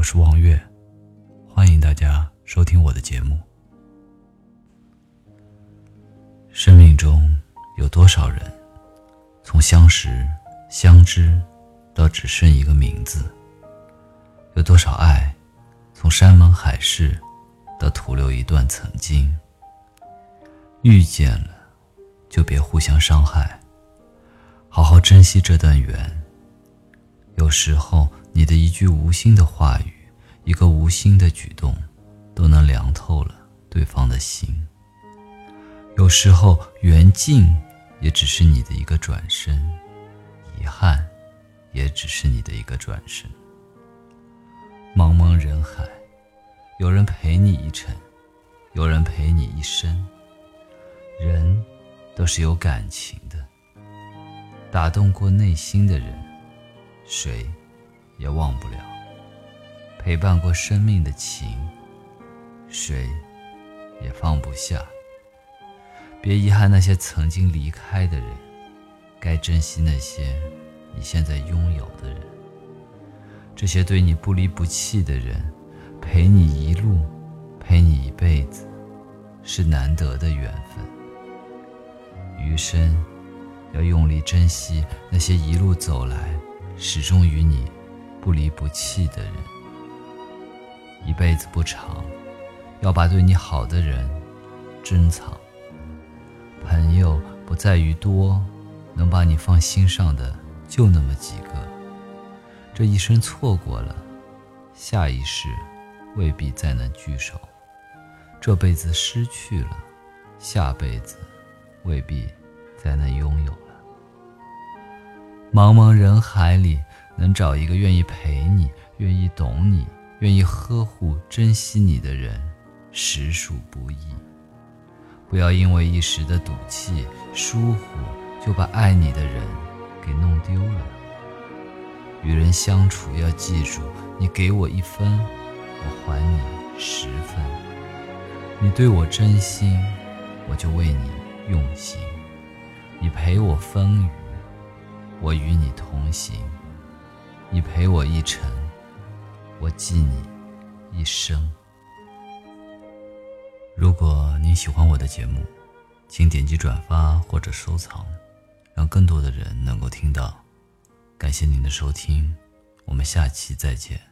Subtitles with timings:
[0.00, 0.58] 我是王月，
[1.46, 3.38] 欢迎大家收听我的节目。
[6.48, 7.38] 生命中
[7.76, 8.40] 有多少人，
[9.42, 10.26] 从相识、
[10.70, 11.38] 相知
[11.94, 13.30] 到只剩一个名字？
[14.54, 15.36] 有多少爱，
[15.92, 17.20] 从山盟海誓
[17.78, 19.30] 到徒留一段曾经？
[20.80, 21.50] 遇见了，
[22.30, 23.60] 就别互相伤害，
[24.66, 26.10] 好好珍惜这段缘。
[27.36, 29.92] 有时候，你的一句无心的话语，
[30.44, 31.74] 一个无心的举动，
[32.34, 33.34] 都能凉透了
[33.68, 34.48] 对方的心。
[35.96, 37.54] 有时候，缘尽
[38.00, 39.56] 也只是你的一个转身，
[40.58, 41.06] 遗憾
[41.72, 43.28] 也只是你的一个转身。
[44.96, 45.86] 茫茫人海，
[46.78, 47.94] 有人陪你一程，
[48.72, 50.06] 有人陪你一生。
[51.20, 51.62] 人
[52.16, 53.44] 都是有感情的，
[54.70, 56.18] 打动过内心的人，
[57.04, 57.46] 谁
[58.20, 58.76] 也忘不了；
[59.98, 61.48] 陪伴过生命的情，
[62.68, 63.08] 谁
[64.02, 64.84] 也放不下。
[66.20, 68.26] 别遗憾那些曾经离开的人，
[69.18, 70.38] 该珍惜那些
[70.94, 72.20] 你现在拥有的人。
[73.56, 75.42] 这些对你不离不弃的人，
[75.98, 77.00] 陪你一路，
[77.58, 78.68] 陪你一辈子，
[79.42, 80.84] 是难得的缘分。
[82.38, 82.94] 余生，
[83.72, 86.38] 要用力珍惜那些一路走来，
[86.76, 87.64] 始终与你
[88.20, 89.32] 不离不弃的人。
[91.06, 92.04] 一辈子不长，
[92.80, 94.08] 要把对你好的人
[94.82, 95.34] 珍藏。
[96.62, 98.40] 朋友不在于多，
[98.94, 100.34] 能把你放心上的
[100.68, 101.50] 就那么几个。
[102.74, 103.96] 这一生错过了，
[104.74, 105.48] 下一世
[106.16, 107.36] 未必再能聚首；
[108.40, 109.76] 这辈子失去了，
[110.38, 111.16] 下辈子
[111.84, 112.28] 未必
[112.76, 113.58] 再能拥有了。
[115.52, 116.78] 茫茫人海里，
[117.20, 119.86] 能找一个愿意陪你、愿意懂你、
[120.20, 122.40] 愿意呵护、珍惜你的人，
[122.92, 123.96] 实属不易。
[125.28, 129.42] 不要因为一时的赌气、疏忽，就把爱你的人
[130.04, 130.86] 给弄丢了。
[132.24, 133.82] 与人相处要记住，
[134.18, 136.40] 你给我一分，我还你
[136.78, 137.44] 十分。
[138.60, 139.78] 你对我真心，
[140.48, 141.10] 我就为你
[141.50, 142.00] 用心。
[142.98, 144.08] 你陪我风雨，
[145.20, 146.36] 我与你同行。
[147.52, 148.48] 你陪我一程，
[149.58, 150.22] 我记你
[150.92, 151.50] 一生。
[153.76, 155.44] 如果您喜欢我的节目，
[156.08, 158.06] 请点击转发或者收藏，
[158.72, 160.40] 让更多的人能够听到。
[161.18, 162.36] 感谢您的收听，
[162.84, 164.09] 我们下期再见。